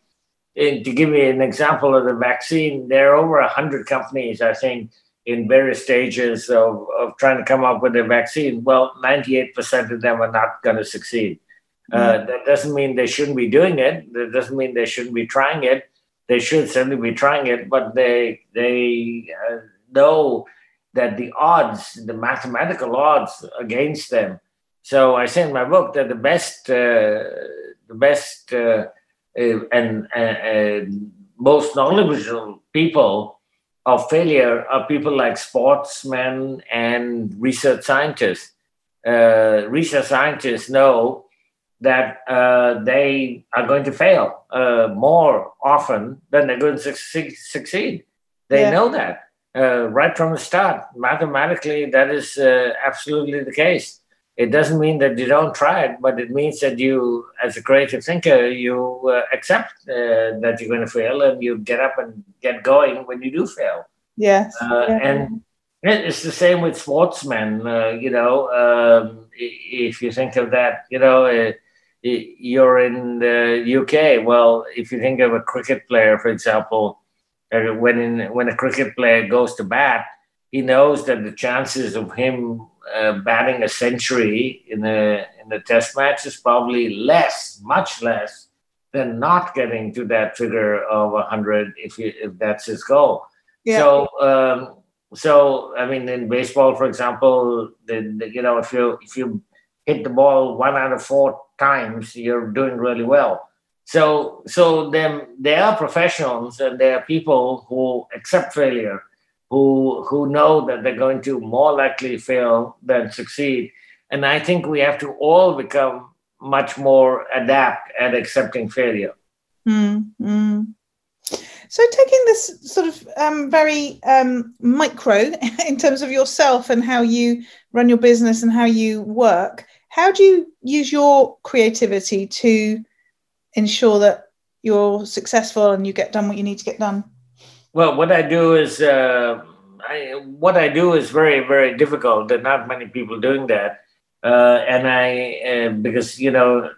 [0.56, 4.54] and to give you an example of the vaccine, there are over 100 companies, I
[4.54, 4.92] think,
[5.26, 8.64] in various stages of, of trying to come up with a vaccine.
[8.64, 11.40] Well, 98% of them are not going to succeed.
[11.92, 14.12] Uh, that doesn't mean they shouldn't be doing it.
[14.14, 15.90] That doesn't mean they shouldn't be trying it.
[16.28, 19.58] They should certainly be trying it, but they they uh,
[19.92, 20.46] know
[20.94, 24.40] that the odds, the mathematical odds against them.
[24.82, 27.24] So I say in my book that the best, uh,
[27.88, 28.86] the best uh,
[29.38, 30.86] uh, and uh, uh,
[31.38, 33.40] most knowledgeable people
[33.86, 38.52] of failure are people like sportsmen and research scientists.
[39.06, 41.26] Uh, research scientists know
[41.82, 47.32] that uh, they are going to fail uh, more often than they're going to su-
[47.32, 48.04] succeed.
[48.50, 48.72] They yeah.
[48.72, 50.86] know that right from the start.
[50.96, 54.02] Mathematically, that is absolutely the case
[54.38, 57.62] it doesn't mean that you don't try it, but it means that you, as a
[57.62, 58.78] creative thinker, you
[59.10, 63.06] uh, accept uh, that you're going to fail and you get up and get going
[63.08, 63.86] when you do fail.
[64.18, 64.56] Yes.
[64.62, 65.00] Uh, yeah.
[65.04, 65.42] And
[65.84, 67.68] it's the same with sportsmen.
[67.68, 71.52] Uh, you know, um, if you think of that, you know, uh,
[72.04, 74.26] you're in the UK.
[74.26, 77.00] Well, if you think of a cricket player, for example,
[77.52, 80.06] uh, when in, when a cricket player goes to bat,
[80.52, 85.60] he knows that the chances of him uh, batting a century in a in a
[85.62, 88.48] test match is probably less, much less
[88.92, 93.26] than not getting to that figure of 100 if you, if that's his goal.
[93.64, 93.80] Yeah.
[93.80, 94.76] So um,
[95.14, 99.42] so I mean in baseball, for example, the, the, you know if you if you
[99.86, 103.34] hit the ball one out of four times, you're doing really well.
[103.86, 109.00] So so them there are professionals and there are people who accept failure
[109.52, 113.72] who who know that they're going to more likely fail than succeed.
[114.10, 116.10] And I think we have to all become
[116.42, 119.14] much more adept at accepting failure.
[119.68, 120.12] Mm,
[121.68, 125.18] So, taking this sort of um, very um, micro
[125.68, 130.10] in terms of yourself and how you run your business and how you work, how
[130.10, 132.84] do you use your creativity to
[133.54, 134.30] ensure that
[134.64, 137.04] you're successful and you get done what you need to get done?
[137.74, 139.42] Well, what I do is uh,
[139.88, 142.30] I, what I do is very very difficult.
[142.30, 143.82] There are not many people doing that,
[144.24, 146.72] uh, and I uh, because you know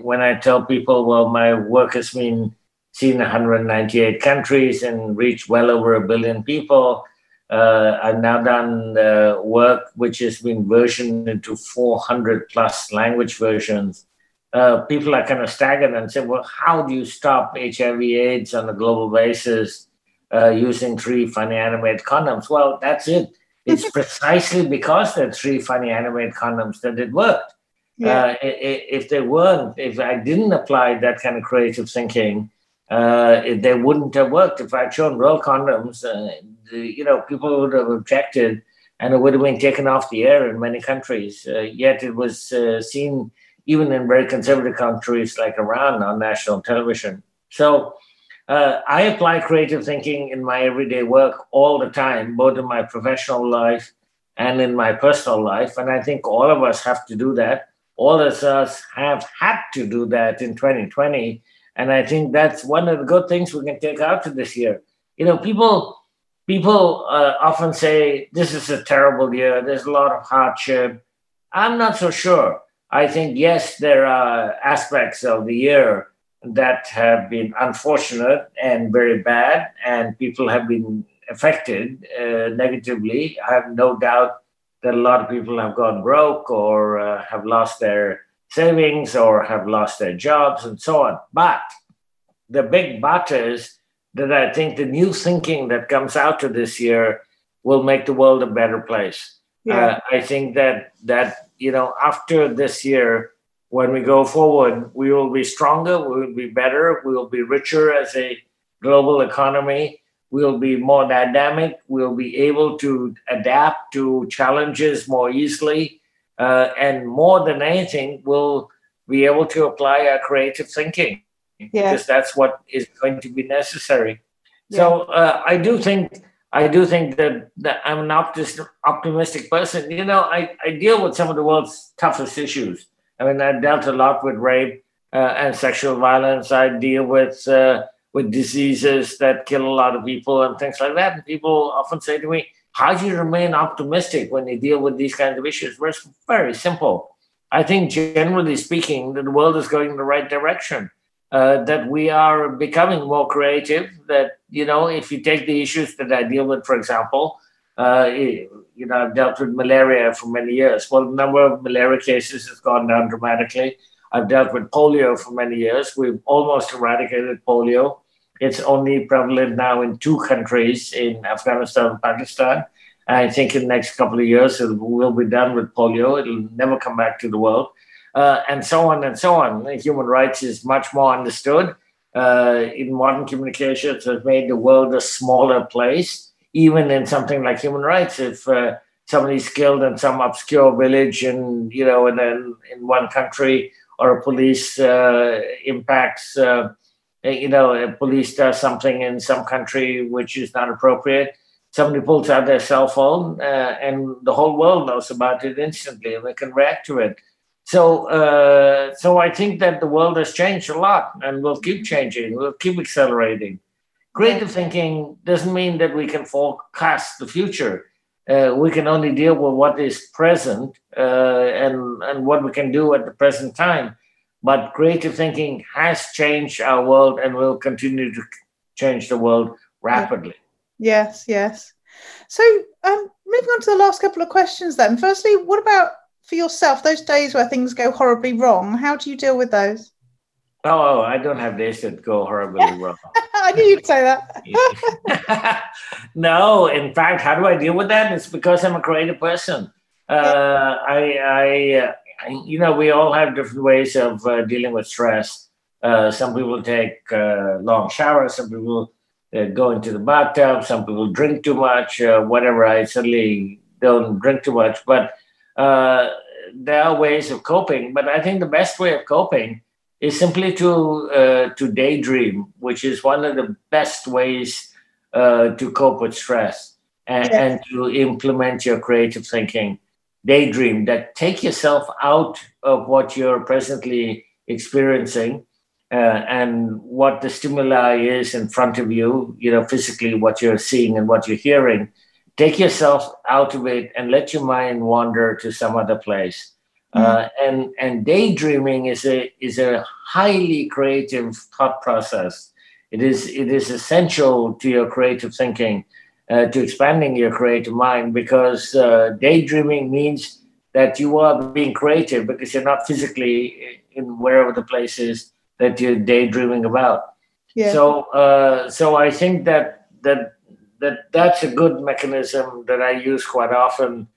[0.00, 2.54] when I tell people, well, my work has been
[2.92, 7.04] seen in 198 countries and reached well over a billion people.
[7.52, 14.06] Uh, I've now done uh, work which has been versioned into 400 plus language versions.
[14.52, 18.68] Uh, people are kind of staggered and say, well, how do you stop HIV/AIDS on
[18.68, 19.88] a global basis?
[20.32, 22.48] uh, using three funny animated condoms.
[22.48, 23.36] Well, that's it.
[23.66, 27.54] It's precisely because there are three funny animated condoms that it worked.
[27.98, 28.22] Yeah.
[28.22, 32.50] Uh, if they weren't, if I didn't apply that kind of creative thinking,
[32.90, 34.60] uh, they wouldn't have worked.
[34.60, 36.32] If I'd shown real condoms, uh,
[36.70, 38.62] the, you know, people would have objected
[39.00, 41.46] and it would have been taken off the air in many countries.
[41.48, 43.30] Uh, yet it was uh, seen
[43.66, 47.22] even in very conservative countries like Iran on national television.
[47.50, 47.94] So
[48.48, 52.82] uh, I apply creative thinking in my everyday work all the time, both in my
[52.82, 53.92] professional life
[54.36, 55.76] and in my personal life.
[55.78, 57.68] And I think all of us have to do that.
[57.96, 61.42] All of us have had to do that in 2020.
[61.76, 64.56] And I think that's one of the good things we can take out of this
[64.56, 64.82] year.
[65.16, 66.01] You know, people
[66.46, 69.62] people uh, often say this is a terrible year.
[69.62, 71.04] There's a lot of hardship.
[71.52, 72.60] I'm not so sure.
[72.90, 76.08] I think yes, there are aspects of the year
[76.42, 83.38] that have been unfortunate and very bad, and people have been affected uh, negatively.
[83.40, 84.42] I have no doubt
[84.82, 89.42] that a lot of people have gone broke or uh, have lost their savings or
[89.42, 91.18] have lost their jobs and so on.
[91.32, 91.62] But
[92.50, 93.78] the big but is
[94.14, 97.22] that I think the new thinking that comes out of this year
[97.62, 99.38] will make the world a better place.
[99.64, 99.86] Yeah.
[99.86, 103.32] Uh, I think that that you know after this year,
[103.68, 107.42] when we go forward, we will be stronger, we will be better, we will be
[107.42, 108.38] richer as a
[108.82, 115.30] global economy, we will be more dynamic, we'll be able to adapt to challenges more
[115.30, 116.00] easily,
[116.38, 118.68] uh, and more than anything, we'll
[119.08, 121.21] be able to apply our creative thinking
[121.72, 121.92] yeah.
[121.92, 124.20] because that's what is going to be necessary.
[124.68, 124.78] Yeah.
[124.78, 129.90] So uh, I do think I do think that, that I'm an optimistic, optimistic person.
[129.90, 132.86] You know, I, I deal with some of the world's toughest issues
[133.22, 136.50] I mean, I dealt a lot with rape uh, and sexual violence.
[136.50, 140.94] I deal with uh, with diseases that kill a lot of people and things like
[140.96, 141.14] that.
[141.14, 144.96] And people often say to me, "How do you remain optimistic when you deal with
[144.96, 147.16] these kinds of issues?" Well, it's very simple.
[147.52, 150.90] I think, generally speaking, that the world is going in the right direction.
[151.32, 153.88] Uh, that we are becoming more creative.
[154.06, 157.40] That you know, if you take the issues that I deal with, for example,
[157.78, 160.90] uh, you know, I've dealt with malaria for many years.
[160.90, 163.78] Well, the number of malaria cases has gone down dramatically.
[164.12, 165.94] I've dealt with polio for many years.
[165.96, 168.00] We've almost eradicated polio.
[168.40, 172.64] It's only prevalent now in two countries, in Afghanistan and Pakistan.
[173.08, 176.20] I think in the next couple of years, it will be done with polio.
[176.20, 177.68] It'll never come back to the world.
[178.14, 179.66] Uh, and so on and so on.
[179.78, 181.74] Human rights is much more understood.
[182.14, 187.60] Uh, in modern communications, has made the world a smaller place even in something like
[187.60, 192.18] human rights, if uh, somebody's killed in some obscure village in you know in
[192.72, 196.72] in one country, or a police uh, impacts, uh,
[197.24, 201.36] you know, a police does something in some country which is not appropriate.
[201.70, 206.14] Somebody pulls out their cell phone, uh, and the whole world knows about it instantly,
[206.14, 207.18] and they can react to it.
[207.64, 211.84] So, uh, so I think that the world has changed a lot, and will keep
[211.84, 212.36] changing.
[212.36, 213.60] We'll keep accelerating.
[214.12, 217.86] Creative thinking doesn't mean that we can forecast the future.
[218.28, 222.70] Uh, we can only deal with what is present uh, and, and what we can
[222.70, 223.96] do at the present time.
[224.42, 228.22] But creative thinking has changed our world and will continue to
[228.74, 230.34] change the world rapidly.
[230.78, 231.72] Yes, yes.
[232.28, 232.42] So,
[232.84, 234.96] um, moving on to the last couple of questions, then.
[234.96, 235.92] Firstly, what about
[236.32, 238.72] for yourself, those days where things go horribly wrong?
[238.72, 239.92] How do you deal with those?
[240.64, 242.96] Oh, oh, I don't have days that go horribly wrong.
[243.34, 245.66] I knew you'd say that.
[246.14, 248.12] no, in fact, how do I deal with that?
[248.12, 249.70] It's because I'm a creative person.
[250.08, 254.86] Uh, I, I, I, you know, we all have different ways of uh, dealing with
[254.86, 255.50] stress.
[255.82, 258.36] Uh, some people take uh, long showers.
[258.36, 258.94] Some people
[259.36, 260.64] uh, go into the bathtub.
[260.64, 262.00] Some people drink too much.
[262.00, 262.64] Uh, whatever.
[262.64, 265.12] I certainly don't drink too much, but
[266.54, 267.92] there are ways of coping.
[267.92, 269.62] But I think the best way of coping
[270.00, 274.72] is simply to uh, to daydream, which is one of the best ways
[275.12, 276.76] uh, to cope with stress
[277.06, 279.78] and, and, to implement your creative thinking.
[280.24, 285.46] Daydream that take yourself out of what you're presently experiencing
[285.92, 289.36] uh, and what the stimuli is in front of you.
[289.38, 291.92] You know, physically what you're seeing and what you're hearing.
[292.36, 296.52] Take yourself out of it and let your mind wander to some other place
[296.92, 302.52] uh, and and daydreaming is a is a highly creative thought process.
[302.90, 305.84] It is it is essential to your creative thinking,
[306.30, 310.40] uh, to expanding your creative mind because uh, daydreaming means
[310.74, 315.80] that you are being creative because you're not physically in wherever the place is that
[315.80, 317.14] you're daydreaming about.
[317.54, 317.72] Yeah.
[317.72, 320.34] So uh, so I think that that
[320.82, 324.08] that that's a good mechanism that I use quite often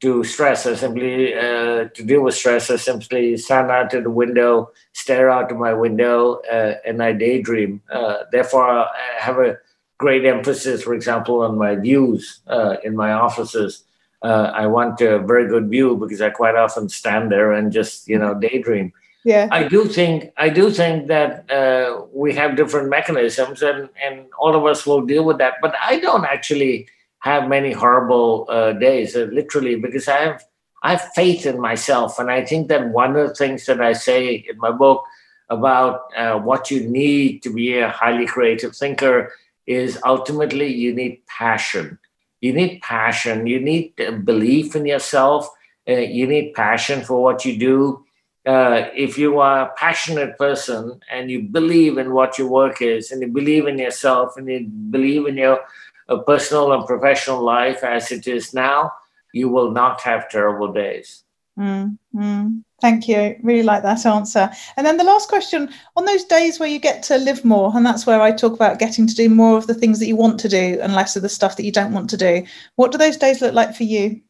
[0.00, 0.66] to stress.
[0.66, 2.70] I simply uh, to deal with stress.
[2.70, 7.12] I simply stand out to the window, stare out to my window, uh, and I
[7.12, 7.82] daydream.
[7.92, 9.58] Uh, therefore, I have a
[9.98, 13.84] great emphasis, for example, on my views uh, in my offices.
[14.22, 18.08] Uh, I want a very good view because I quite often stand there and just
[18.08, 18.92] you know daydream.
[19.24, 24.26] Yeah, I do think I do think that uh, we have different mechanisms, and and
[24.38, 25.54] all of us will deal with that.
[25.62, 26.88] But I don't actually
[27.20, 30.44] have many horrible uh, days, uh, literally, because I have
[30.82, 33.94] I have faith in myself, and I think that one of the things that I
[33.94, 35.02] say in my book
[35.48, 39.32] about uh, what you need to be a highly creative thinker
[39.66, 41.98] is ultimately you need passion.
[42.42, 43.46] You need passion.
[43.46, 43.94] You need
[44.26, 45.48] belief in yourself.
[45.88, 48.03] Uh, you need passion for what you do
[48.46, 53.10] uh, if you are a passionate person and you believe in what your work is
[53.10, 55.60] and you believe in yourself and you believe in your
[56.08, 58.92] uh, personal and professional life as it is now,
[59.32, 61.24] you will not have terrible days.
[61.58, 62.64] Mm.
[62.80, 63.36] Thank you.
[63.42, 64.50] Really like that answer.
[64.76, 67.86] And then the last question on those days where you get to live more, and
[67.86, 70.38] that's where I talk about getting to do more of the things that you want
[70.40, 72.44] to do and less of the stuff that you don't want to do.
[72.76, 74.20] What do those days look like for you?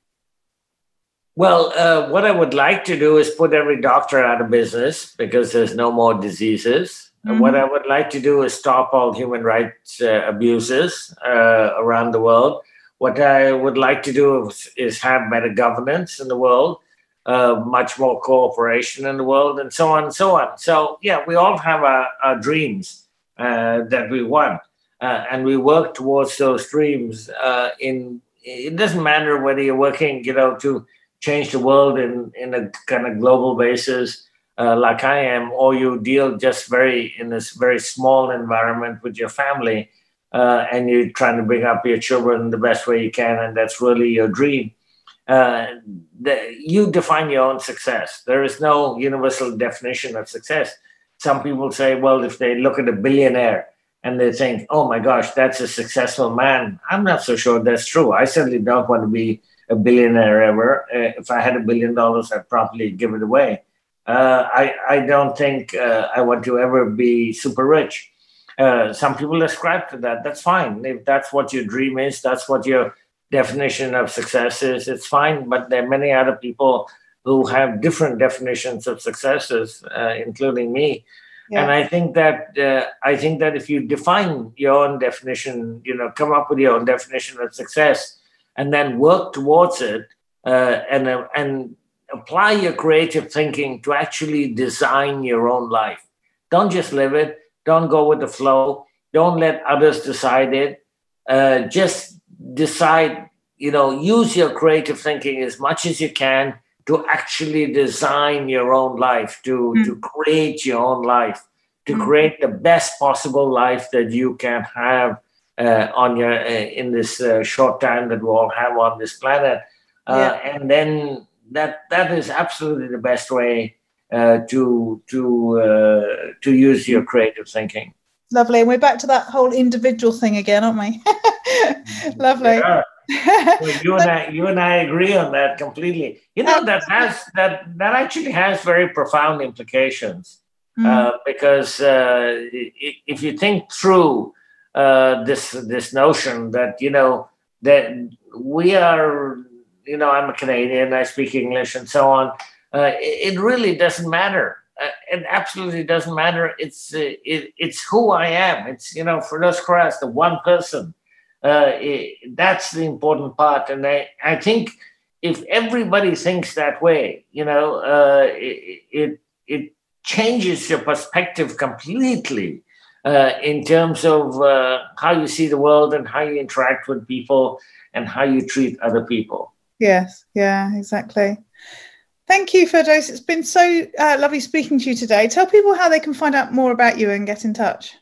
[1.37, 5.14] Well, uh, what I would like to do is put every doctor out of business
[5.16, 7.11] because there's no more diseases.
[7.26, 7.41] Mm-hmm.
[7.41, 12.12] What I would like to do is stop all human rights uh, abuses uh, around
[12.12, 12.62] the world.
[12.99, 16.78] What I would like to do is, is have better governance in the world,
[17.26, 20.57] uh, much more cooperation in the world, and so on and so on.
[20.59, 23.09] So, yeah, we all have our, our dreams
[23.39, 24.61] uh, that we want,
[25.01, 27.28] uh, and we work towards those dreams.
[27.80, 30.87] in it doesn't matter whether you're working, you know, to
[31.27, 34.09] change the world in, in a kind of global basis
[34.57, 39.16] uh, like I am, or you deal just very in this very small environment with
[39.16, 39.91] your family,
[40.33, 43.57] uh, and you're trying to bring up your children the best way you can, and
[43.57, 44.72] that's really your dream.
[45.27, 45.66] Uh,
[46.20, 48.22] the, you define your own success.
[48.27, 50.75] There is no universal definition of success.
[51.18, 53.68] Some people say, well, if they look at a billionaire
[54.03, 57.87] and they think, oh my gosh, that's a successful man, I'm not so sure that's
[57.87, 58.12] true.
[58.12, 60.86] I certainly don't want to be a billionaire ever.
[60.94, 63.62] Uh, if I had a billion dollars, I'd probably give it away.
[64.06, 68.12] Uh, I, I don't think uh, I want to ever be super rich.
[68.58, 70.22] Uh, some people ascribe to that.
[70.22, 70.84] That's fine.
[70.84, 72.94] If that's what your dream is, that's what your
[73.30, 75.48] definition of success is, it's fine.
[75.48, 76.88] But there are many other people
[77.24, 81.04] who have different definitions of successes, uh, including me.
[81.50, 81.62] Yeah.
[81.62, 85.94] And I think that uh, I think that if you define your own definition, you
[85.94, 88.18] know, come up with your own definition of success,
[88.57, 90.07] and then work towards it
[90.46, 91.76] uh, and, uh, and
[92.12, 96.07] apply your creative thinking to actually design your own life.
[96.50, 100.84] Don't just live it, don't go with the flow, don't let others decide it.
[101.28, 102.20] Uh, just
[102.52, 106.55] decide, you know, use your creative thinking as much as you can
[106.86, 109.84] to actually design your own life, to, mm.
[109.84, 111.42] to create your own life,
[111.86, 112.05] to mm.
[112.05, 115.18] create the best possible life that you can have
[115.59, 116.48] on your uh,
[116.80, 119.61] in this uh, short time that we all have on this planet,
[120.09, 120.32] yeah.
[120.32, 123.76] and then that that is absolutely the best way
[124.12, 127.94] to to to use your creative thinking.
[128.32, 131.02] Lovely, and we're back to that whole individual thing again, aren't we?
[132.16, 132.57] Lovely.
[132.57, 132.82] Yeah.
[133.61, 136.20] well, you and I, you and I agree on that completely.
[136.34, 140.40] You know that has that that actually has very profound implications
[140.78, 140.86] mm.
[140.86, 142.48] uh, because uh,
[143.07, 144.32] if you think through
[144.75, 147.29] uh, this this notion that you know
[147.62, 147.93] that
[148.37, 149.39] we are
[149.87, 152.33] you know I'm a Canadian, I speak English, and so on.
[152.72, 154.57] Uh, it, it, really doesn't matter.
[154.83, 156.55] Uh, it absolutely doesn't matter.
[156.59, 158.66] It's uh, it, it's who I am.
[158.66, 160.95] It's you know Firdaus Kharas, the one person.
[161.43, 164.70] Uh, it, that's the important part, and I I think
[165.22, 169.72] if everybody thinks that way, you know, uh, it, it it
[170.03, 172.62] changes your perspective completely
[173.05, 177.07] uh, in terms of uh, how you see the world and how you interact with
[177.07, 177.61] people
[177.92, 179.52] and how you treat other people.
[179.78, 181.36] Yes, yeah, exactly.
[182.26, 183.11] Thank you, Firdaus.
[183.11, 185.28] It's been so uh, lovely speaking to you today.
[185.28, 187.96] Tell people how they can find out more about you and get in touch.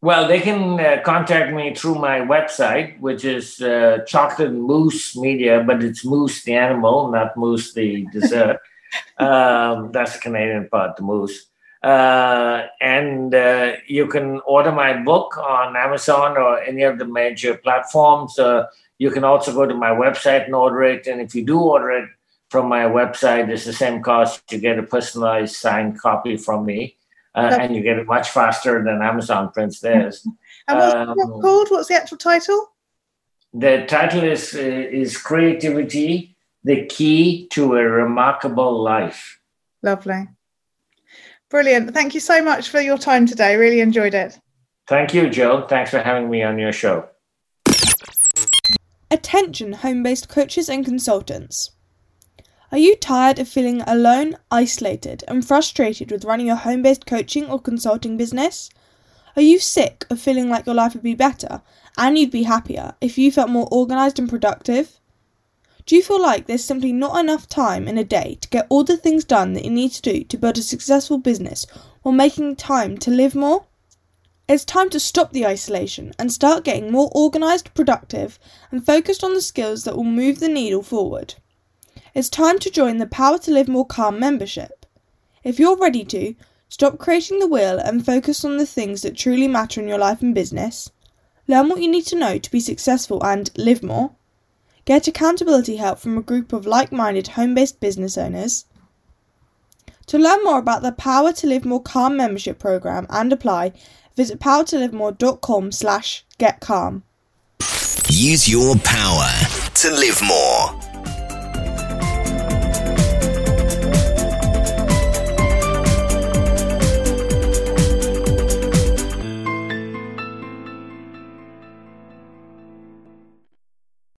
[0.00, 5.64] Well, they can uh, contact me through my website, which is uh, Chocolate Moose Media,
[5.66, 8.60] but it's Moose the animal, not Moose the dessert.
[9.18, 11.46] um, that's the Canadian part, the moose.
[11.84, 17.58] Uh, and uh, you can order my book on Amazon or any of the major
[17.58, 18.38] platforms.
[18.38, 18.66] Uh,
[18.96, 21.06] you can also go to my website and order it.
[21.06, 22.08] And if you do order it
[22.48, 24.50] from my website, it's the same cost.
[24.50, 26.96] You get a personalized signed copy from me,
[27.34, 30.26] uh, and you get it much faster than Amazon prints theirs.
[30.68, 31.68] and what's um, called?
[31.70, 32.74] What's the actual title?
[33.54, 39.40] the title is uh, is creativity, the key to a remarkable life.
[39.82, 40.28] Lovely.
[41.54, 41.94] Brilliant.
[41.94, 43.54] Thank you so much for your time today.
[43.54, 44.40] Really enjoyed it.
[44.88, 45.64] Thank you, Jo.
[45.68, 47.08] Thanks for having me on your show.
[49.08, 51.70] Attention, home based coaches and consultants.
[52.72, 57.48] Are you tired of feeling alone, isolated, and frustrated with running your home based coaching
[57.48, 58.68] or consulting business?
[59.36, 61.62] Are you sick of feeling like your life would be better
[61.96, 64.98] and you'd be happier if you felt more organised and productive?
[65.86, 68.84] Do you feel like there's simply not enough time in a day to get all
[68.84, 71.66] the things done that you need to do to build a successful business
[72.00, 73.66] while making time to live more?
[74.48, 78.38] It's time to stop the isolation and start getting more organised, productive,
[78.70, 81.34] and focused on the skills that will move the needle forward.
[82.14, 84.86] It's time to join the Power to Live More Calm membership.
[85.42, 86.34] If you're ready to,
[86.70, 90.22] stop creating the wheel and focus on the things that truly matter in your life
[90.22, 90.90] and business.
[91.46, 94.12] Learn what you need to know to be successful and live more.
[94.84, 98.66] Get accountability help from a group of like minded home based business owners.
[100.06, 103.72] To learn more about the Power to Live More Calm membership program and apply,
[104.14, 107.04] visit powertolivemore.com slash get calm.
[108.10, 109.30] Use your power
[109.74, 110.83] to live more.